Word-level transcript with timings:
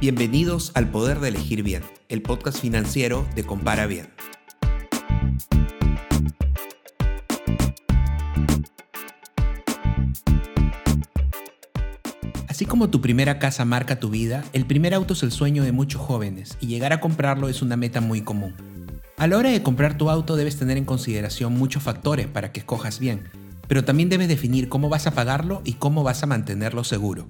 Bienvenidos 0.00 0.70
al 0.76 0.92
Poder 0.92 1.18
de 1.18 1.26
Elegir 1.26 1.64
Bien, 1.64 1.82
el 2.08 2.22
podcast 2.22 2.60
financiero 2.60 3.26
de 3.34 3.42
Compara 3.42 3.88
Bien. 3.88 4.06
Así 12.46 12.64
como 12.64 12.90
tu 12.90 13.00
primera 13.00 13.40
casa 13.40 13.64
marca 13.64 13.98
tu 13.98 14.08
vida, 14.08 14.44
el 14.52 14.66
primer 14.66 14.94
auto 14.94 15.14
es 15.14 15.24
el 15.24 15.32
sueño 15.32 15.64
de 15.64 15.72
muchos 15.72 16.00
jóvenes 16.00 16.56
y 16.60 16.68
llegar 16.68 16.92
a 16.92 17.00
comprarlo 17.00 17.48
es 17.48 17.60
una 17.60 17.76
meta 17.76 18.00
muy 18.00 18.20
común. 18.20 18.54
A 19.16 19.26
la 19.26 19.36
hora 19.36 19.50
de 19.50 19.64
comprar 19.64 19.98
tu 19.98 20.10
auto 20.10 20.36
debes 20.36 20.56
tener 20.56 20.76
en 20.76 20.84
consideración 20.84 21.54
muchos 21.54 21.82
factores 21.82 22.28
para 22.28 22.52
que 22.52 22.60
escojas 22.60 23.00
bien, 23.00 23.24
pero 23.66 23.84
también 23.84 24.10
debes 24.10 24.28
definir 24.28 24.68
cómo 24.68 24.88
vas 24.88 25.08
a 25.08 25.14
pagarlo 25.16 25.60
y 25.64 25.72
cómo 25.72 26.04
vas 26.04 26.22
a 26.22 26.26
mantenerlo 26.26 26.84
seguro. 26.84 27.26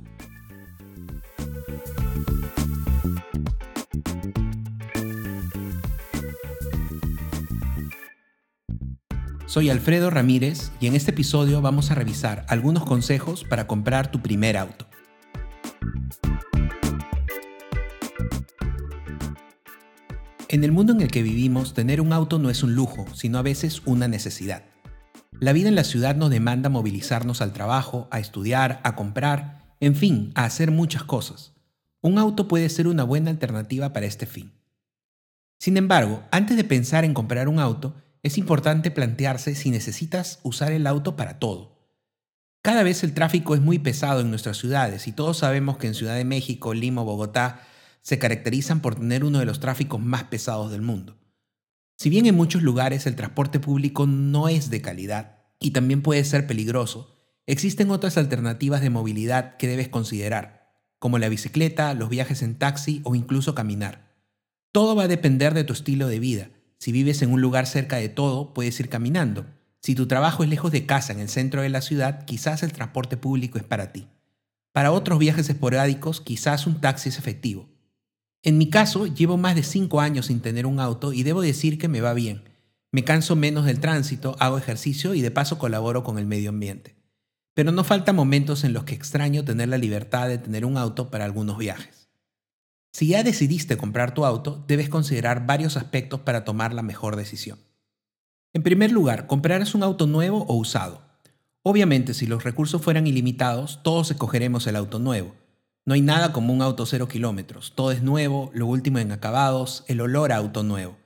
Soy 9.49 9.71
Alfredo 9.71 10.11
Ramírez 10.11 10.73
y 10.79 10.89
en 10.89 10.95
este 10.95 11.11
episodio 11.13 11.63
vamos 11.63 11.91
a 11.91 11.95
revisar 11.95 12.45
algunos 12.51 12.85
consejos 12.85 13.45
para 13.45 13.67
comprar 13.67 14.11
tu 14.11 14.21
primer 14.21 14.59
auto. 14.59 14.87
En 20.51 20.65
el 20.65 20.71
mundo 20.71 20.93
en 20.93 21.01
el 21.01 21.11
que 21.11 21.23
vivimos, 21.23 21.73
tener 21.73 22.03
un 22.03 22.13
auto 22.13 22.39
no 22.39 22.51
es 22.51 22.63
un 22.63 22.75
lujo, 22.75 23.07
sino 23.15 23.39
a 23.39 23.43
veces 23.43 23.81
una 23.87 24.07
necesidad. 24.07 24.65
La 25.41 25.55
vida 25.55 25.71
en 25.71 25.77
la 25.77 25.85
ciudad 25.85 26.15
nos 26.15 26.29
demanda 26.29 26.69
movilizarnos 26.69 27.41
al 27.41 27.55
trabajo, 27.55 28.07
a 28.11 28.21
estudiar, 28.21 28.83
a 28.85 28.97
comprar, 28.97 29.75
en 29.81 29.95
fin, 29.95 30.31
a 30.35 30.45
hacer 30.45 30.71
muchas 30.71 31.05
cosas. 31.05 31.55
Un 32.03 32.19
auto 32.19 32.49
puede 32.49 32.69
ser 32.69 32.87
una 32.87 33.05
buena 33.05 33.31
alternativa 33.31 33.95
para 33.95 34.05
este 34.05 34.27
fin. 34.27 34.53
Sin 35.59 35.79
embargo, 35.79 36.23
antes 36.33 36.59
de 36.59 36.65
pensar 36.65 37.07
en 37.07 37.15
comprar 37.15 37.49
un 37.49 37.61
auto, 37.61 37.95
es 38.23 38.39
importante 38.39 38.91
plantearse 38.91 39.55
si 39.55 39.71
necesitas 39.71 40.41
usar 40.43 40.73
el 40.73 40.87
auto 40.87 41.17
para 41.17 41.39
todo. 41.39 41.79
Cada 42.63 42.83
vez 42.83 43.05
el 43.05 43.15
tráfico 43.15 43.55
es 43.55 43.61
muy 43.61 43.79
pesado 43.79 44.21
en 44.21 44.31
nuestras 44.31 44.57
ciudades 44.57 45.07
y 45.07 45.13
todos 45.13 45.39
sabemos 45.39 45.79
que 45.79 45.87
en 45.87 45.95
Ciudad 45.95 46.17
de 46.17 46.25
México, 46.25 46.75
Lima 46.75 47.03
o 47.03 47.05
Bogotá 47.05 47.63
se 48.03 48.19
caracterizan 48.19 48.81
por 48.81 48.97
tener 48.97 49.25
uno 49.25 49.39
de 49.39 49.45
los 49.45 49.61
tráficos 49.61 50.01
más 50.01 50.25
pesados 50.25 50.71
del 50.71 50.83
mundo. 50.83 51.17
Si 51.97 52.11
bien 52.11 52.27
en 52.27 52.35
muchos 52.35 52.63
lugares 52.63 53.07
el 53.07 53.17
transporte 53.17 53.61
público 53.61 54.07
no 54.07 54.49
es 54.49 54.71
de 54.71 54.83
calidad 54.83 55.45
y 55.61 55.71
también 55.71 56.03
puede 56.03 56.25
ser 56.25 56.47
peligroso, 56.47 57.15
existen 57.47 57.91
otras 57.91 58.19
alternativas 58.19 58.81
de 58.81 58.91
movilidad 58.91 59.57
que 59.57 59.69
debes 59.69 59.89
considerar, 59.89 60.75
como 60.99 61.19
la 61.19 61.29
bicicleta, 61.29 61.95
los 61.95 62.09
viajes 62.09 62.43
en 62.43 62.59
taxi 62.59 63.01
o 63.05 63.15
incluso 63.15 63.55
caminar. 63.55 64.17
Todo 64.73 64.95
va 64.95 65.05
a 65.05 65.09
depender 65.09 65.55
de 65.55 65.65
tu 65.65 65.73
estilo 65.73 66.09
de 66.09 66.19
vida 66.19 66.51
si 66.79 66.93
vives 66.93 67.23
en 67.23 67.33
un 67.33 67.41
lugar 67.41 67.67
cerca 67.67 67.97
de 67.97 68.09
todo, 68.09 68.55
puedes 68.55 68.79
ir 68.79 68.89
caminando. 68.89 69.47
Si 69.83 69.95
tu 69.95 70.07
trabajo 70.07 70.43
es 70.45 70.49
lejos 70.49 70.73
de 70.73 70.87
casa 70.87 71.13
en 71.13 71.21
el 71.21 71.29
centro 71.29 71.63
de 71.63 71.69
la 71.69 71.83
ciudad, 71.83 72.25
quizás 72.25 72.63
el 72.63 72.73
transporte 72.73 73.17
público 73.17 73.59
es 73.59 73.65
para 73.65 73.93
ti. 73.93 74.09
Para 74.73 74.93
otros 74.93 75.19
viajes 75.19 75.49
esporádicos, 75.49 76.21
quizás 76.21 76.67
un 76.67 76.81
taxi 76.81 77.09
es 77.09 77.19
efectivo. 77.19 77.69
En 78.43 78.59
mi 78.59 78.71
caso, 78.71 79.07
llevo 79.07 79.37
más 79.37 79.57
de 79.57 79.65
5 79.65 80.01
años 80.01 80.27
sin 80.27 80.41
tener 80.41 80.67
un 80.67 80.79
auto 80.79 81.13
y 81.13 81.25
debo 81.25 81.43
decir 81.43 81.79
que 81.79 81.89
me 81.89 82.01
va 82.01 82.15
bien. 82.15 82.45
Me 82.93 83.03
canso 83.05 83.35
menos 83.35 83.65
del 83.65 83.81
tránsito, 83.81 84.37
hago 84.39 84.57
ejercicio 84.57 85.15
y 85.15 85.21
de 85.21 85.31
paso 85.31 85.59
colaboro 85.59 86.05
con 86.05 86.19
el 86.19 86.27
medio 86.27 86.51
ambiente. 86.51 86.97
Pero 87.55 87.73
no 87.73 87.83
faltan 87.83 88.15
momentos 88.15 88.63
en 88.63 88.73
los 88.73 88.85
que 88.85 88.95
extraño 88.95 89.45
tener 89.45 89.69
la 89.69 89.79
libertad 89.79 90.29
de 90.29 90.39
tener 90.39 90.65
un 90.65 90.79
auto 90.79 91.11
para 91.11 91.25
algunos 91.25 91.59
viajes. 91.59 92.08
Si 92.99 93.07
ya 93.07 93.23
decidiste 93.23 93.77
comprar 93.77 94.13
tu 94.13 94.25
auto, 94.25 94.65
debes 94.67 94.89
considerar 94.89 95.47
varios 95.47 95.77
aspectos 95.77 96.19
para 96.19 96.45
tomar 96.45 96.75
la 96.75 96.83
mejor 96.83 97.15
decisión. 97.15 97.61
En 98.53 98.65
primer 98.65 98.91
lugar, 98.91 99.29
comprarás 99.29 99.77
un 99.77 99.85
auto 99.85 100.09
nuevo 100.09 100.45
o 100.49 100.57
usado. 100.57 101.01
Obviamente, 101.63 102.13
si 102.13 102.27
los 102.27 102.43
recursos 102.43 102.83
fueran 102.83 103.07
ilimitados, 103.07 103.85
todos 103.85 104.11
escogeremos 104.11 104.67
el 104.67 104.75
auto 104.75 104.99
nuevo. 104.99 105.37
No 105.87 105.95
hay 105.95 106.01
nada 106.01 106.33
como 106.33 106.53
un 106.53 106.61
auto 106.61 106.87
cero 106.87 107.07
kilómetros. 107.07 107.73
Todo 107.77 107.93
es 107.93 108.03
nuevo, 108.03 108.51
lo 108.53 108.67
último 108.67 108.99
en 108.99 109.13
acabados, 109.13 109.85
el 109.87 110.01
olor 110.01 110.33
a 110.33 110.39
auto 110.39 110.65
nuevo. 110.65 110.97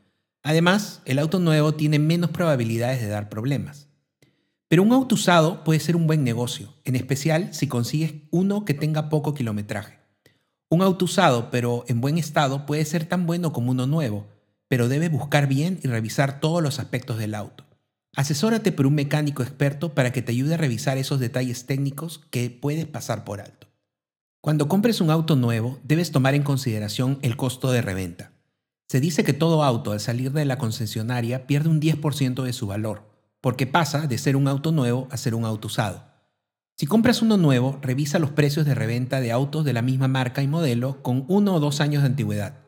Además, 0.43 1.03
el 1.05 1.19
auto 1.19 1.41
nuevo 1.41 1.75
tiene 1.75 1.99
menos 1.99 2.31
probabilidades 2.31 3.03
de 3.03 3.09
dar 3.09 3.29
problemas. 3.29 3.89
Pero 4.69 4.83
un 4.83 4.95
auto 4.95 5.17
usado 5.17 5.63
puede 5.63 5.79
ser 5.79 5.97
un 5.97 6.07
buen 6.07 6.25
negocio, 6.25 6.73
en 6.85 6.97
especial 6.97 7.53
si 7.53 7.69
consigues 7.69 8.15
uno 8.31 8.65
que 8.65 8.73
tenga 8.73 9.11
poco 9.11 9.35
kilometraje. 9.35 10.02
Un 10.73 10.81
auto 10.81 11.05
usado, 11.05 11.51
pero 11.51 11.85
en 11.87 12.01
buen 12.01 12.17
estado, 12.17 12.65
puede 12.65 12.87
ser 12.87 13.05
tan 13.05 13.27
bueno 13.27 13.53
como 13.53 13.73
uno 13.73 13.87
nuevo, 13.87 14.29
pero 14.69 14.89
debes 14.89 15.13
buscar 15.13 15.47
bien 15.47 15.79
y 15.83 15.87
revisar 15.87 16.41
todos 16.41 16.63
los 16.63 16.79
aspectos 16.79 17.19
del 17.19 17.35
auto. 17.35 17.67
Asesórate 18.17 18.73
por 18.73 18.87
un 18.87 18.95
mecánico 18.95 19.43
experto 19.43 19.93
para 19.93 20.13
que 20.13 20.23
te 20.23 20.33
ayude 20.33 20.55
a 20.55 20.57
revisar 20.57 20.97
esos 20.97 21.21
detalles 21.21 21.67
técnicos 21.67 22.23
que 22.31 22.49
puedes 22.49 22.87
pasar 22.87 23.23
por 23.25 23.43
alto. 23.43 23.67
Cuando 24.41 24.67
compres 24.67 25.03
un 25.03 25.11
auto 25.11 25.37
nuevo, 25.37 25.79
debes 25.85 26.11
tomar 26.11 26.35
en 26.35 26.43
consideración 26.43 27.19
el 27.21 27.37
costo 27.37 27.71
de 27.71 27.83
reventa. 27.83 28.33
Se 28.89 28.99
dice 28.99 29.25
que 29.25 29.35
todo 29.35 29.65
auto 29.65 29.93
al 29.93 30.01
salir 30.01 30.33
de 30.33 30.47
la 30.47 30.57
concesionaria 30.57 31.47
pierde 31.47 31.69
un 31.69 31.83
10% 31.83 32.45
de 32.45 32.53
su 32.55 32.67
valor, 32.67 33.11
porque 33.43 33.67
pasa 33.67 34.07
de 34.07 34.17
ser 34.17 34.37
un 34.37 34.49
auto 34.49 34.73
nuevo 34.73 35.07
a 35.11 35.19
ser 35.19 35.35
un 35.35 35.45
auto 35.45 35.67
usado. 35.67 36.12
Si 36.77 36.87
compras 36.87 37.23
uno 37.23 37.37
nuevo, 37.37 37.79
revisa 37.83 38.19
los 38.19 38.31
precios 38.31 38.67
de 38.67 38.75
reventa 38.75 39.21
de 39.21 39.33
autos 39.33 39.65
de 39.65 39.73
la 39.73 39.83
misma 39.83 40.09
marca 40.09 40.43
y 40.43 40.49
modelo 40.49 41.03
con 41.03 41.25
uno 41.29 41.55
o 41.55 41.61
dos 41.61 41.81
años 41.81 42.03
de 42.03 42.09
antigüedad. 42.09 42.59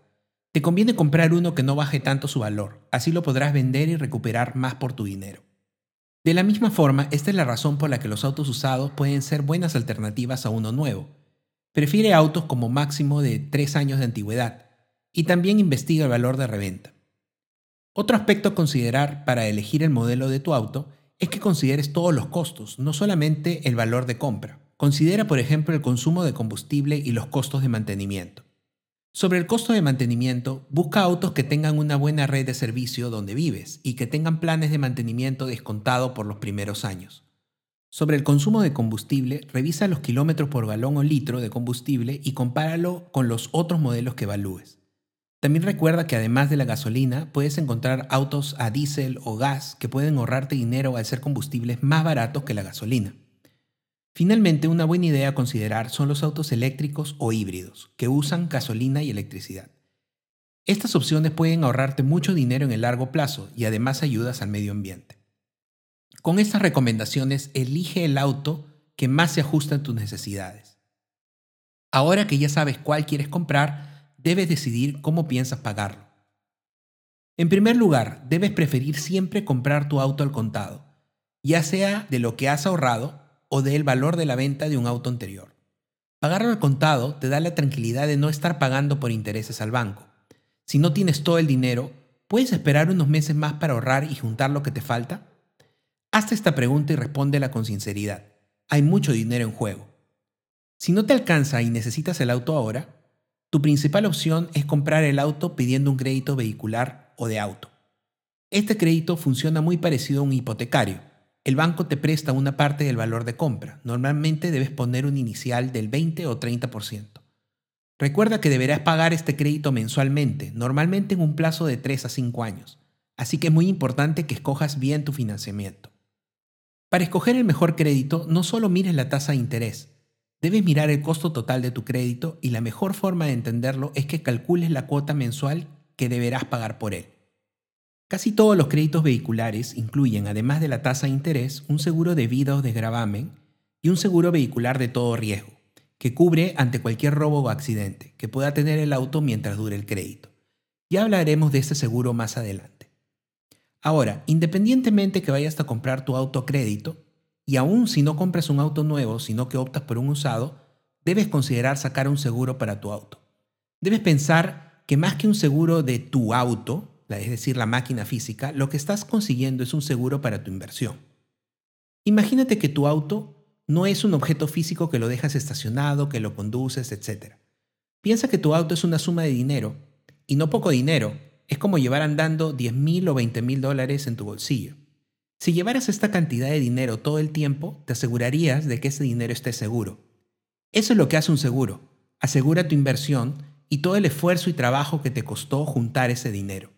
Te 0.53 0.63
conviene 0.63 0.95
comprar 0.95 1.33
uno 1.33 1.55
que 1.55 1.65
no 1.65 1.75
baje 1.75 1.99
tanto 1.99 2.29
su 2.29 2.39
valor, 2.39 2.87
así 2.93 3.11
lo 3.11 3.23
podrás 3.23 3.53
vender 3.53 3.89
y 3.89 3.97
recuperar 3.97 4.55
más 4.55 4.77
por 4.77 4.93
tu 4.93 5.05
dinero. 5.05 5.43
De 6.23 6.33
la 6.33 6.43
misma 6.43 6.71
forma, 6.71 7.09
esta 7.11 7.31
es 7.31 7.37
la 7.37 7.45
razón 7.45 7.77
por 7.77 7.91
la 7.91 7.99
que 7.99 8.09
los 8.09 8.25
autos 8.25 8.49
usados 8.49 8.93
pueden 8.93 9.21
ser 9.21 9.43
buenas 9.43 9.75
alternativas 9.75 10.47
a 10.47 10.51
uno 10.51 10.71
nuevo. 10.71 11.09
Prefiere 11.73 12.15
autos 12.15 12.45
como 12.45 12.69
máximo 12.69 13.21
de 13.21 13.41
tres 13.41 13.75
años 13.75 13.99
de 13.99 14.05
antigüedad 14.05 14.71
y 15.13 15.25
también 15.25 15.59
investiga 15.59 16.05
el 16.05 16.11
valor 16.11 16.37
de 16.37 16.47
reventa. 16.47 16.95
Otro 17.93 18.17
aspecto 18.17 18.51
a 18.51 18.55
considerar 18.55 19.25
para 19.25 19.47
elegir 19.47 19.83
el 19.83 19.91
modelo 19.91 20.29
de 20.29 20.41
tu 20.41 20.55
auto 20.55 20.89
es 21.19 21.29
que 21.29 21.41
consideres 21.41 21.93
todos 21.93 22.15
los 22.15 22.27
costos, 22.27 22.79
no 22.79 22.93
solamente 22.93 23.69
el 23.69 23.77
valor 23.77 24.07
de 24.07 24.19
compra. 24.19 24.61
Considera, 24.77 25.27
por 25.27 25.39
ejemplo, 25.39 25.75
el 25.75 25.81
consumo 25.81 26.25
de 26.25 26.35
combustible 26.35 26.97
y 26.97 27.13
los 27.13 27.27
costos 27.27 27.63
de 27.63 27.69
mantenimiento. 27.69 28.45
Sobre 29.13 29.39
el 29.39 29.47
costo 29.47 29.73
de 29.73 29.81
mantenimiento, 29.81 30.67
busca 30.71 31.01
autos 31.01 31.33
que 31.33 31.45
tengan 31.45 31.79
una 31.79 31.95
buena 31.95 32.27
red 32.27 32.45
de 32.47 32.55
servicio 32.55 33.11
donde 33.11 33.35
vives 33.35 33.79
y 33.85 33.95
que 33.95 34.09
tengan 34.09 34.41
planes 34.41 34.73
de 34.73 34.79
mantenimiento 34.79 35.47
descontado 35.47 36.15
por 36.15 36.27
los 36.27 36.39
primeros 36.39 36.85
años. 36.85 37.25
Sobre 37.91 38.17
el 38.17 38.25
consumo 38.25 38.61
de 38.61 38.73
combustible, 38.73 39.43
revisa 39.53 39.87
los 39.87 40.01
kilómetros 40.01 40.49
por 40.49 40.67
galón 40.67 40.97
o 40.97 41.05
litro 41.05 41.41
de 41.41 41.49
combustible 41.49 42.21
y 42.25 42.33
compáralo 42.33 43.09
con 43.13 43.29
los 43.29 43.51
otros 43.53 43.79
modelos 43.79 44.17
que 44.17 44.25
evalúes. 44.25 44.81
También 45.45 45.65
recuerda 45.65 46.07
que 46.07 46.17
además 46.17 46.49
de 46.49 46.57
la 46.57 46.65
gasolina, 46.65 47.31
puedes 47.31 47.59
encontrar 47.59 48.07
autos 48.09 48.57
a 48.59 48.71
diésel 48.71 49.19
o 49.25 49.37
gas 49.37 49.77
que 49.79 49.91
pueden 49.91 50.17
ahorrarte 50.17 50.55
dinero 50.55 50.97
al 50.97 51.05
ser 51.05 51.21
combustibles 51.21 51.83
más 51.83 52.03
baratos 52.03 52.45
que 52.45 52.55
la 52.55 52.63
gasolina. 52.63 53.15
Finalmente, 54.15 54.69
una 54.69 54.87
buena 54.87 55.05
idea 55.05 55.29
a 55.29 55.35
considerar 55.35 55.91
son 55.91 56.09
los 56.09 56.23
autos 56.23 56.51
eléctricos 56.51 57.15
o 57.19 57.31
híbridos, 57.31 57.93
que 57.99 58.09
usan 58.09 58.49
gasolina 58.49 59.03
y 59.03 59.11
electricidad. 59.11 59.71
Estas 60.65 60.97
opciones 60.97 61.31
pueden 61.33 61.63
ahorrarte 61.63 62.03
mucho 62.03 62.33
dinero 62.33 62.65
en 62.65 62.73
el 62.73 62.81
largo 62.81 63.13
plazo 63.13 63.51
y 63.55 63.67
además 63.67 64.03
ayudas 64.03 64.41
al 64.41 64.49
medio 64.49 64.73
ambiente. 64.73 65.19
Con 66.23 66.39
estas 66.39 66.63
recomendaciones, 66.63 67.51
elige 67.53 68.07
el 68.07 68.17
auto 68.17 68.67
que 68.97 69.09
más 69.09 69.33
se 69.33 69.43
ajusta 69.43 69.75
a 69.75 69.83
tus 69.83 69.95
necesidades. 69.95 70.79
Ahora 71.93 72.27
que 72.27 72.39
ya 72.39 72.49
sabes 72.49 72.79
cuál 72.79 73.05
quieres 73.05 73.29
comprar, 73.29 73.94
debes 74.25 74.49
decidir 74.49 75.01
cómo 75.03 75.29
piensas 75.29 75.61
pagarlo. 75.61 76.05
En 77.37 77.49
primer 77.49 77.77
lugar, 77.77 78.25
debes 78.29 78.51
preferir 78.51 78.99
siempre 78.99 79.45
comprar 79.45 79.89
tu 79.89 80.01
auto 80.01 80.23
al 80.23 80.33
contado, 80.33 80.85
ya 81.43 81.63
sea 81.63 82.07
de 82.11 82.19
lo 82.19 82.37
que 82.37 82.49
has 82.49 82.67
ahorrado 82.67 83.21
o 83.49 83.61
del 83.61 83.85
valor 83.85 84.17
de 84.17 84.25
la 84.25 84.35
venta 84.35 84.69
de 84.69 84.79
un 84.79 84.87
auto 84.87 85.11
anterior. 85.11 85.55
Pagarlo 86.21 86.49
al 86.49 86.59
contado 86.59 87.17
te 87.17 87.29
da 87.29 87.39
la 87.39 87.55
tranquilidad 87.55 88.07
de 88.07 88.17
no 88.17 88.31
estar 88.31 88.59
pagando 88.59 88.99
por 88.99 89.11
intereses 89.11 89.61
al 89.61 89.71
banco. 89.71 90.07
Si 90.65 90.79
no 90.79 90.95
tienes 90.95 91.23
todo 91.23 91.39
el 91.39 91.47
dinero, 91.47 91.93
¿puedes 92.27 92.53
esperar 92.53 92.91
unos 92.91 93.09
meses 93.09 93.37
más 93.37 93.55
para 93.55 93.75
ahorrar 93.75 94.05
y 94.11 94.15
juntar 94.15 94.49
lo 94.49 94.63
que 94.63 94.71
te 94.71 94.81
falta? 94.81 95.27
Hazte 96.13 96.35
esta 96.35 96.55
pregunta 96.55 96.95
y 96.95 96.97
respóndela 96.97 97.51
con 97.51 97.67
sinceridad. 97.67 98.25
Hay 98.69 98.81
mucho 98.81 99.13
dinero 99.13 99.45
en 99.45 99.53
juego. 99.53 99.87
Si 100.79 100.93
no 100.93 101.05
te 101.05 101.13
alcanza 101.13 101.61
y 101.61 101.69
necesitas 101.69 102.21
el 102.21 102.31
auto 102.31 102.57
ahora, 102.57 103.04
tu 103.55 103.63
principal 103.63 104.05
opción 104.05 104.49
es 104.53 104.65
comprar 104.65 105.05
el 105.05 105.21
auto 105.21 105.55
pidiendo 105.55 105.89
un 105.89 105.97
crédito 105.97 106.35
vehicular 106.35 107.15
o 107.17 107.29
de 107.29 107.39
auto. 107.39 107.71
Este 108.51 108.77
crédito 108.77 109.17
funciona 109.17 109.61
muy 109.61 109.77
parecido 109.77 110.23
a 110.23 110.25
un 110.25 110.33
hipotecario. 110.33 110.99
El 111.45 111.55
banco 111.55 111.87
te 111.87 111.97
presta 111.97 112.33
una 112.33 112.57
parte 112.57 112.83
del 112.83 112.97
valor 112.97 113.23
de 113.23 113.37
compra. 113.37 113.81
Normalmente 113.85 114.51
debes 114.51 114.71
poner 114.71 115.07
un 115.07 115.17
inicial 115.17 115.71
del 115.71 115.87
20 115.87 116.27
o 116.27 116.41
30%. 116.41 117.21
Recuerda 117.97 118.41
que 118.41 118.51
deberás 118.51 118.81
pagar 118.81 119.13
este 119.13 119.37
crédito 119.37 119.71
mensualmente, 119.71 120.51
normalmente 120.53 121.15
en 121.15 121.21
un 121.21 121.37
plazo 121.37 121.65
de 121.65 121.77
3 121.77 122.07
a 122.07 122.09
5 122.09 122.43
años, 122.43 122.81
así 123.17 123.39
que 123.39 123.47
es 123.47 123.53
muy 123.53 123.69
importante 123.69 124.27
que 124.27 124.35
escojas 124.35 124.81
bien 124.81 125.05
tu 125.05 125.13
financiamiento. 125.13 125.93
Para 126.89 127.05
escoger 127.05 127.37
el 127.37 127.45
mejor 127.45 127.77
crédito, 127.77 128.27
no 128.29 128.43
solo 128.43 128.69
mires 128.69 128.97
la 128.97 129.09
tasa 129.09 129.31
de 129.31 129.39
interés, 129.39 129.94
debes 130.45 130.63
mirar 130.63 130.91
el 130.91 131.01
costo 131.01 131.33
total 131.33 131.63
de 131.63 131.71
tu 131.71 131.87
crédito 131.87 132.39
y 132.43 132.51
la 132.51 132.61
mejor 132.61 132.93
forma 132.93 133.25
de 133.25 133.33
entenderlo 133.33 133.93
es 133.95 134.05
que 134.05 134.23
calcules 134.23 134.71
la 134.71 134.87
cuota 134.87 135.15
mensual 135.15 135.69
que 135.97 136.11
deberás 136.11 136.45
pagar 136.45 136.77
por 136.79 136.93
él. 136.93 137.07
Casi 138.09 138.31
todos 138.31 138.55
los 138.55 138.69
créditos 138.69 139.03
vehiculares 139.03 139.75
incluyen, 139.75 140.27
además 140.27 140.61
de 140.61 140.69
la 140.69 140.83
tasa 140.83 141.07
de 141.07 141.15
interés, 141.15 141.65
un 141.69 141.79
seguro 141.79 142.15
de 142.15 142.27
vida 142.27 142.57
o 142.57 142.61
de 142.61 142.73
gravamen 142.73 143.31
y 143.81 143.89
un 143.89 143.97
seguro 143.97 144.33
vehicular 144.33 144.79
de 144.79 144.89
todo 144.89 145.17
riesgo, 145.17 145.49
que 145.97 146.13
cubre 146.13 146.53
ante 146.59 146.83
cualquier 146.83 147.15
robo 147.15 147.41
o 147.41 147.49
accidente 147.49 148.13
que 148.19 148.29
pueda 148.29 148.53
tener 148.53 148.79
el 148.79 148.93
auto 148.93 149.23
mientras 149.23 149.57
dure 149.57 149.77
el 149.77 149.87
crédito. 149.87 150.29
Ya 150.91 151.05
hablaremos 151.05 151.53
de 151.53 151.61
este 151.61 151.75
seguro 151.75 152.13
más 152.13 152.37
adelante. 152.37 152.91
Ahora, 153.81 154.25
independientemente 154.27 155.23
que 155.23 155.31
vayas 155.31 155.59
a 155.59 155.65
comprar 155.65 156.05
tu 156.05 156.15
auto 156.17 156.41
a 156.41 156.45
crédito, 156.45 157.03
y 157.47 157.57
aún 157.57 157.89
si 157.89 158.03
no 158.03 158.17
compras 158.17 158.51
un 158.51 158.61
auto 158.61 158.85
nuevo, 158.85 159.19
sino 159.19 159.49
que 159.49 159.59
optas 159.59 159.83
por 159.83 159.99
un 159.99 160.09
usado, 160.09 160.61
debes 161.05 161.29
considerar 161.29 161.77
sacar 161.77 162.09
un 162.09 162.17
seguro 162.17 162.59
para 162.59 162.81
tu 162.81 162.93
auto. 162.93 163.21
Debes 163.81 164.01
pensar 164.01 164.83
que 164.87 164.97
más 164.97 165.17
que 165.17 165.27
un 165.27 165.35
seguro 165.35 165.83
de 165.83 165.99
tu 165.99 166.35
auto, 166.35 167.05
es 167.09 167.31
decir, 167.31 167.57
la 167.57 167.67
máquina 167.67 168.05
física, 168.05 168.53
lo 168.53 168.69
que 168.69 168.77
estás 168.77 169.05
consiguiendo 169.05 169.63
es 169.63 169.75
un 169.75 169.83
seguro 169.83 170.21
para 170.21 170.43
tu 170.43 170.51
inversión. 170.51 170.99
Imagínate 172.05 172.59
que 172.59 172.69
tu 172.69 172.87
auto 172.87 173.47
no 173.67 173.87
es 173.87 174.05
un 174.05 174.15
objeto 174.15 174.47
físico 174.47 174.91
que 174.91 174.99
lo 174.99 175.09
dejas 175.09 175.35
estacionado, 175.35 176.09
que 176.09 176.21
lo 176.21 176.35
conduces, 176.35 176.93
etc. 176.93 177.35
Piensa 178.03 178.29
que 178.29 178.39
tu 178.39 178.55
auto 178.55 178.75
es 178.75 178.85
una 178.85 178.99
suma 178.99 179.23
de 179.23 179.31
dinero, 179.31 179.77
y 180.27 180.37
no 180.37 180.51
poco 180.51 180.71
dinero, 180.71 181.19
es 181.49 181.59
como 181.59 181.79
llevar 181.79 182.03
andando 182.03 182.53
10 182.53 182.73
mil 182.75 183.09
o 183.09 183.15
20 183.15 183.43
mil 183.43 183.61
dólares 183.61 184.07
en 184.07 184.17
tu 184.17 184.25
bolsillo. 184.25 184.77
Si 185.39 185.53
llevaras 185.53 185.89
esta 185.89 186.11
cantidad 186.11 186.49
de 186.49 186.61
dinero 186.61 186.99
todo 186.99 187.19
el 187.19 187.31
tiempo, 187.31 187.83
te 187.87 187.93
asegurarías 187.93 188.65
de 188.67 188.81
que 188.81 188.89
ese 188.89 189.05
dinero 189.05 189.33
esté 189.33 189.53
seguro. 189.53 189.99
Eso 190.73 190.93
es 190.93 190.97
lo 190.97 191.09
que 191.09 191.17
hace 191.17 191.31
un 191.31 191.39
seguro. 191.39 191.81
Asegura 192.21 192.67
tu 192.67 192.75
inversión 192.75 193.43
y 193.69 193.79
todo 193.79 193.97
el 193.97 194.07
esfuerzo 194.07 194.51
y 194.51 194.55
trabajo 194.55 195.03
que 195.03 195.11
te 195.11 195.23
costó 195.23 195.65
juntar 195.67 196.11
ese 196.11 196.31
dinero. 196.33 196.71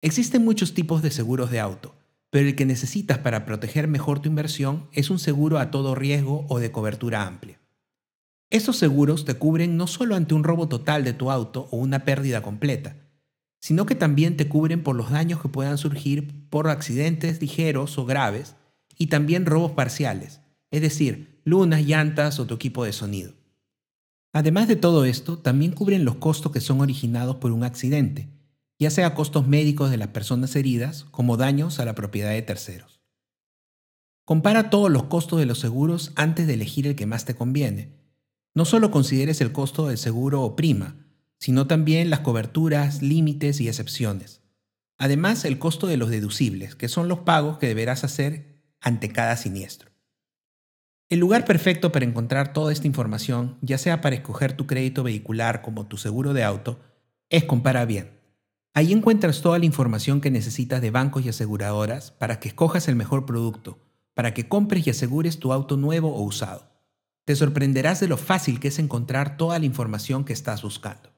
Existen 0.00 0.44
muchos 0.44 0.74
tipos 0.74 1.02
de 1.02 1.10
seguros 1.10 1.50
de 1.50 1.60
auto, 1.60 1.94
pero 2.30 2.48
el 2.48 2.56
que 2.56 2.66
necesitas 2.66 3.18
para 3.18 3.44
proteger 3.44 3.88
mejor 3.88 4.20
tu 4.20 4.28
inversión 4.28 4.88
es 4.92 5.10
un 5.10 5.18
seguro 5.18 5.58
a 5.58 5.70
todo 5.70 5.94
riesgo 5.94 6.46
o 6.48 6.58
de 6.58 6.72
cobertura 6.72 7.26
amplia. 7.26 7.60
Estos 8.50 8.76
seguros 8.76 9.24
te 9.24 9.34
cubren 9.34 9.76
no 9.76 9.86
solo 9.86 10.14
ante 10.14 10.34
un 10.34 10.44
robo 10.44 10.68
total 10.68 11.04
de 11.04 11.12
tu 11.12 11.30
auto 11.30 11.68
o 11.70 11.76
una 11.76 12.04
pérdida 12.04 12.42
completa, 12.42 12.96
sino 13.62 13.86
que 13.86 13.94
también 13.94 14.36
te 14.36 14.48
cubren 14.48 14.82
por 14.82 14.96
los 14.96 15.10
daños 15.10 15.40
que 15.40 15.48
puedan 15.48 15.78
surgir 15.78 16.48
por 16.50 16.68
accidentes 16.68 17.40
ligeros 17.40 17.96
o 17.96 18.04
graves 18.04 18.56
y 18.98 19.06
también 19.06 19.46
robos 19.46 19.72
parciales, 19.72 20.40
es 20.72 20.82
decir, 20.82 21.40
lunas, 21.44 21.86
llantas 21.86 22.40
o 22.40 22.46
tu 22.46 22.54
equipo 22.54 22.84
de 22.84 22.92
sonido. 22.92 23.34
Además 24.32 24.66
de 24.66 24.76
todo 24.76 25.04
esto, 25.04 25.38
también 25.38 25.72
cubren 25.72 26.04
los 26.04 26.16
costos 26.16 26.50
que 26.50 26.60
son 26.60 26.80
originados 26.80 27.36
por 27.36 27.52
un 27.52 27.62
accidente, 27.62 28.28
ya 28.80 28.90
sea 28.90 29.14
costos 29.14 29.46
médicos 29.46 29.90
de 29.90 29.96
las 29.96 30.08
personas 30.08 30.56
heridas 30.56 31.04
como 31.12 31.36
daños 31.36 31.78
a 31.78 31.84
la 31.84 31.94
propiedad 31.94 32.30
de 32.30 32.42
terceros. 32.42 33.00
Compara 34.24 34.70
todos 34.70 34.90
los 34.90 35.04
costos 35.04 35.38
de 35.38 35.46
los 35.46 35.60
seguros 35.60 36.12
antes 36.16 36.48
de 36.48 36.54
elegir 36.54 36.88
el 36.88 36.96
que 36.96 37.06
más 37.06 37.24
te 37.24 37.36
conviene. 37.36 37.92
No 38.54 38.64
solo 38.64 38.90
consideres 38.90 39.40
el 39.40 39.52
costo 39.52 39.86
del 39.86 39.98
seguro 39.98 40.42
o 40.42 40.56
prima, 40.56 40.96
sino 41.42 41.66
también 41.66 42.08
las 42.08 42.20
coberturas, 42.20 43.02
límites 43.02 43.60
y 43.60 43.66
excepciones. 43.66 44.42
Además, 44.96 45.44
el 45.44 45.58
costo 45.58 45.88
de 45.88 45.96
los 45.96 46.08
deducibles, 46.08 46.76
que 46.76 46.86
son 46.86 47.08
los 47.08 47.18
pagos 47.18 47.58
que 47.58 47.66
deberás 47.66 48.04
hacer 48.04 48.62
ante 48.80 49.08
cada 49.08 49.36
siniestro. 49.36 49.90
El 51.08 51.18
lugar 51.18 51.44
perfecto 51.44 51.90
para 51.90 52.04
encontrar 52.04 52.52
toda 52.52 52.72
esta 52.72 52.86
información, 52.86 53.58
ya 53.60 53.76
sea 53.76 54.00
para 54.00 54.14
escoger 54.14 54.56
tu 54.56 54.68
crédito 54.68 55.02
vehicular 55.02 55.62
como 55.62 55.88
tu 55.88 55.96
seguro 55.96 56.32
de 56.32 56.44
auto, 56.44 56.78
es 57.28 57.42
Compara 57.42 57.86
Bien. 57.86 58.12
Ahí 58.72 58.92
encuentras 58.92 59.42
toda 59.42 59.58
la 59.58 59.64
información 59.64 60.20
que 60.20 60.30
necesitas 60.30 60.80
de 60.80 60.92
bancos 60.92 61.26
y 61.26 61.30
aseguradoras 61.30 62.12
para 62.12 62.38
que 62.38 62.50
escojas 62.50 62.86
el 62.86 62.94
mejor 62.94 63.26
producto, 63.26 63.80
para 64.14 64.32
que 64.32 64.46
compres 64.46 64.86
y 64.86 64.90
asegures 64.90 65.40
tu 65.40 65.52
auto 65.52 65.76
nuevo 65.76 66.14
o 66.14 66.22
usado. 66.22 66.70
Te 67.24 67.34
sorprenderás 67.34 67.98
de 67.98 68.06
lo 68.06 68.16
fácil 68.16 68.60
que 68.60 68.68
es 68.68 68.78
encontrar 68.78 69.36
toda 69.36 69.58
la 69.58 69.66
información 69.66 70.24
que 70.24 70.32
estás 70.32 70.62
buscando. 70.62 71.11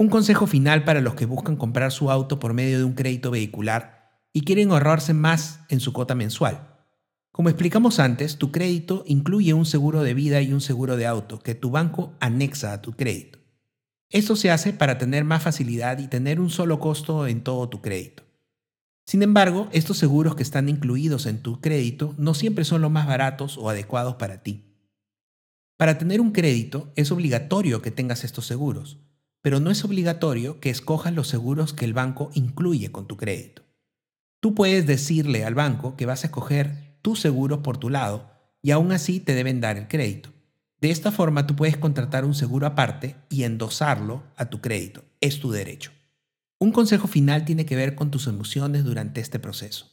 Un 0.00 0.10
consejo 0.10 0.46
final 0.46 0.84
para 0.84 1.00
los 1.00 1.16
que 1.16 1.26
buscan 1.26 1.56
comprar 1.56 1.90
su 1.90 2.08
auto 2.08 2.38
por 2.38 2.54
medio 2.54 2.78
de 2.78 2.84
un 2.84 2.92
crédito 2.92 3.32
vehicular 3.32 4.20
y 4.32 4.42
quieren 4.42 4.70
ahorrarse 4.70 5.12
más 5.12 5.58
en 5.70 5.80
su 5.80 5.92
cuota 5.92 6.14
mensual. 6.14 6.76
Como 7.32 7.48
explicamos 7.48 7.98
antes, 7.98 8.38
tu 8.38 8.52
crédito 8.52 9.02
incluye 9.08 9.54
un 9.54 9.66
seguro 9.66 10.04
de 10.04 10.14
vida 10.14 10.40
y 10.40 10.52
un 10.52 10.60
seguro 10.60 10.96
de 10.96 11.08
auto 11.08 11.40
que 11.40 11.56
tu 11.56 11.70
banco 11.70 12.14
anexa 12.20 12.72
a 12.72 12.80
tu 12.80 12.92
crédito. 12.92 13.40
Esto 14.08 14.36
se 14.36 14.52
hace 14.52 14.72
para 14.72 14.98
tener 14.98 15.24
más 15.24 15.42
facilidad 15.42 15.98
y 15.98 16.06
tener 16.06 16.38
un 16.38 16.50
solo 16.50 16.78
costo 16.78 17.26
en 17.26 17.42
todo 17.42 17.68
tu 17.68 17.82
crédito. 17.82 18.22
Sin 19.04 19.24
embargo, 19.24 19.68
estos 19.72 19.98
seguros 19.98 20.36
que 20.36 20.44
están 20.44 20.68
incluidos 20.68 21.26
en 21.26 21.42
tu 21.42 21.60
crédito 21.60 22.14
no 22.18 22.34
siempre 22.34 22.64
son 22.64 22.82
los 22.82 22.92
más 22.92 23.08
baratos 23.08 23.58
o 23.58 23.68
adecuados 23.68 24.14
para 24.14 24.44
ti. 24.44 24.76
Para 25.76 25.98
tener 25.98 26.20
un 26.20 26.30
crédito 26.30 26.92
es 26.94 27.10
obligatorio 27.10 27.82
que 27.82 27.90
tengas 27.90 28.22
estos 28.22 28.46
seguros, 28.46 29.07
pero 29.42 29.60
no 29.60 29.70
es 29.70 29.84
obligatorio 29.84 30.60
que 30.60 30.70
escojas 30.70 31.12
los 31.14 31.28
seguros 31.28 31.72
que 31.72 31.84
el 31.84 31.94
banco 31.94 32.30
incluye 32.34 32.90
con 32.90 33.06
tu 33.06 33.16
crédito. 33.16 33.62
Tú 34.40 34.54
puedes 34.54 34.86
decirle 34.86 35.44
al 35.44 35.54
banco 35.54 35.96
que 35.96 36.06
vas 36.06 36.22
a 36.22 36.28
escoger 36.28 36.98
tus 37.02 37.20
seguros 37.20 37.60
por 37.60 37.78
tu 37.78 37.90
lado 37.90 38.30
y 38.62 38.70
aún 38.70 38.92
así 38.92 39.20
te 39.20 39.34
deben 39.34 39.60
dar 39.60 39.76
el 39.76 39.88
crédito. 39.88 40.30
De 40.80 40.90
esta 40.90 41.10
forma 41.10 41.46
tú 41.46 41.56
puedes 41.56 41.76
contratar 41.76 42.24
un 42.24 42.34
seguro 42.34 42.66
aparte 42.66 43.16
y 43.28 43.42
endosarlo 43.42 44.22
a 44.36 44.46
tu 44.46 44.60
crédito. 44.60 45.04
Es 45.20 45.40
tu 45.40 45.50
derecho. 45.50 45.90
Un 46.60 46.72
consejo 46.72 47.08
final 47.08 47.44
tiene 47.44 47.66
que 47.66 47.76
ver 47.76 47.94
con 47.94 48.10
tus 48.10 48.26
emociones 48.26 48.84
durante 48.84 49.20
este 49.20 49.38
proceso. 49.38 49.86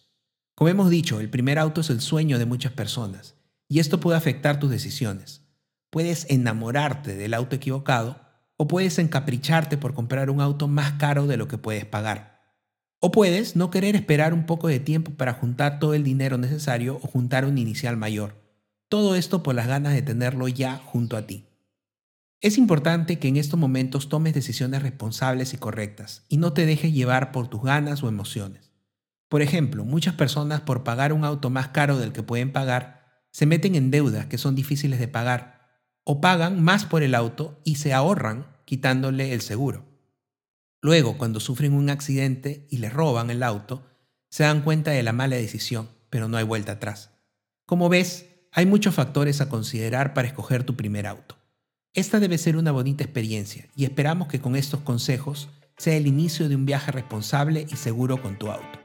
Como 0.55 0.69
hemos 0.69 0.89
dicho, 0.89 1.19
el 1.19 1.29
primer 1.29 1.59
auto 1.59 1.81
es 1.81 1.89
el 1.89 2.01
sueño 2.01 2.39
de 2.39 2.45
muchas 2.45 2.71
personas 2.71 3.35
y 3.67 3.79
esto 3.79 3.99
puede 3.99 4.17
afectar 4.17 4.59
tus 4.59 4.69
decisiones. 4.69 5.41
Puedes 5.89 6.27
enamorarte 6.29 7.15
del 7.15 7.33
auto 7.33 7.55
equivocado 7.55 8.24
o 8.57 8.67
puedes 8.67 8.99
encapricharte 8.99 9.77
por 9.77 9.93
comprar 9.93 10.29
un 10.29 10.41
auto 10.41 10.67
más 10.67 10.93
caro 10.93 11.27
de 11.27 11.37
lo 11.37 11.47
que 11.47 11.57
puedes 11.57 11.85
pagar. 11.85 12.41
O 12.99 13.11
puedes 13.11 13.55
no 13.55 13.69
querer 13.69 13.95
esperar 13.95 14.33
un 14.33 14.45
poco 14.45 14.67
de 14.67 14.79
tiempo 14.79 15.11
para 15.11 15.33
juntar 15.33 15.79
todo 15.79 15.93
el 15.93 16.03
dinero 16.03 16.37
necesario 16.37 16.95
o 17.01 17.07
juntar 17.07 17.45
un 17.45 17.57
inicial 17.57 17.97
mayor 17.97 18.45
todo 18.89 19.15
esto 19.15 19.43
por 19.43 19.55
las 19.55 19.67
ganas 19.67 19.93
de 19.93 20.01
tenerlo 20.01 20.47
ya 20.47 20.77
junto 20.77 21.17
a 21.17 21.25
ti. 21.25 21.45
Es 22.41 22.57
importante 22.57 23.17
que 23.17 23.27
en 23.27 23.37
estos 23.37 23.59
momentos 23.59 24.09
tomes 24.09 24.33
decisiones 24.33 24.83
responsables 24.83 25.53
y 25.53 25.57
correctas 25.57 26.25
y 26.29 26.37
no 26.37 26.53
te 26.53 26.65
dejes 26.65 26.93
llevar 26.93 27.31
por 27.31 27.47
tus 27.47 27.63
ganas 27.63 28.03
o 28.03 28.07
emociones. 28.07 28.71
Por 29.27 29.41
ejemplo, 29.41 29.83
muchas 29.83 30.13
personas 30.13 30.61
por 30.61 30.83
pagar 30.83 31.11
un 31.11 31.25
auto 31.25 31.49
más 31.49 31.69
caro 31.69 31.97
del 31.97 32.11
que 32.13 32.23
pueden 32.23 32.51
pagar, 32.51 33.25
se 33.31 33.45
meten 33.45 33.75
en 33.75 33.91
deudas 33.91 34.27
que 34.27 34.37
son 34.37 34.55
difíciles 34.55 34.99
de 34.99 35.07
pagar 35.07 35.54
o 36.05 36.21
pagan 36.21 36.63
más 36.63 36.85
por 36.85 37.03
el 37.03 37.15
auto 37.15 37.59
y 37.65 37.75
se 37.75 37.93
ahorran 37.93 38.47
quitándole 38.63 39.33
el 39.33 39.41
seguro. 39.41 39.83
Luego, 40.81 41.17
cuando 41.17 41.39
sufren 41.39 41.73
un 41.73 41.89
accidente 41.89 42.67
y 42.69 42.77
les 42.77 42.93
roban 42.93 43.31
el 43.31 43.43
auto, 43.43 43.83
se 44.29 44.43
dan 44.43 44.61
cuenta 44.61 44.91
de 44.91 45.03
la 45.03 45.13
mala 45.13 45.35
decisión, 45.35 45.89
pero 46.09 46.27
no 46.27 46.37
hay 46.37 46.43
vuelta 46.43 46.73
atrás. 46.73 47.11
Como 47.65 47.89
ves, 47.89 48.27
hay 48.51 48.65
muchos 48.67 48.93
factores 48.95 49.41
a 49.41 49.49
considerar 49.49 50.13
para 50.13 50.27
escoger 50.27 50.63
tu 50.63 50.75
primer 50.75 51.07
auto. 51.07 51.35
Esta 51.93 52.19
debe 52.19 52.37
ser 52.37 52.55
una 52.55 52.71
bonita 52.71 53.03
experiencia 53.03 53.67
y 53.75 53.85
esperamos 53.85 54.27
que 54.27 54.39
con 54.39 54.55
estos 54.55 54.81
consejos 54.81 55.49
sea 55.77 55.97
el 55.97 56.07
inicio 56.07 56.47
de 56.49 56.55
un 56.55 56.65
viaje 56.65 56.91
responsable 56.91 57.65
y 57.69 57.75
seguro 57.77 58.21
con 58.21 58.37
tu 58.37 58.51
auto. 58.51 58.84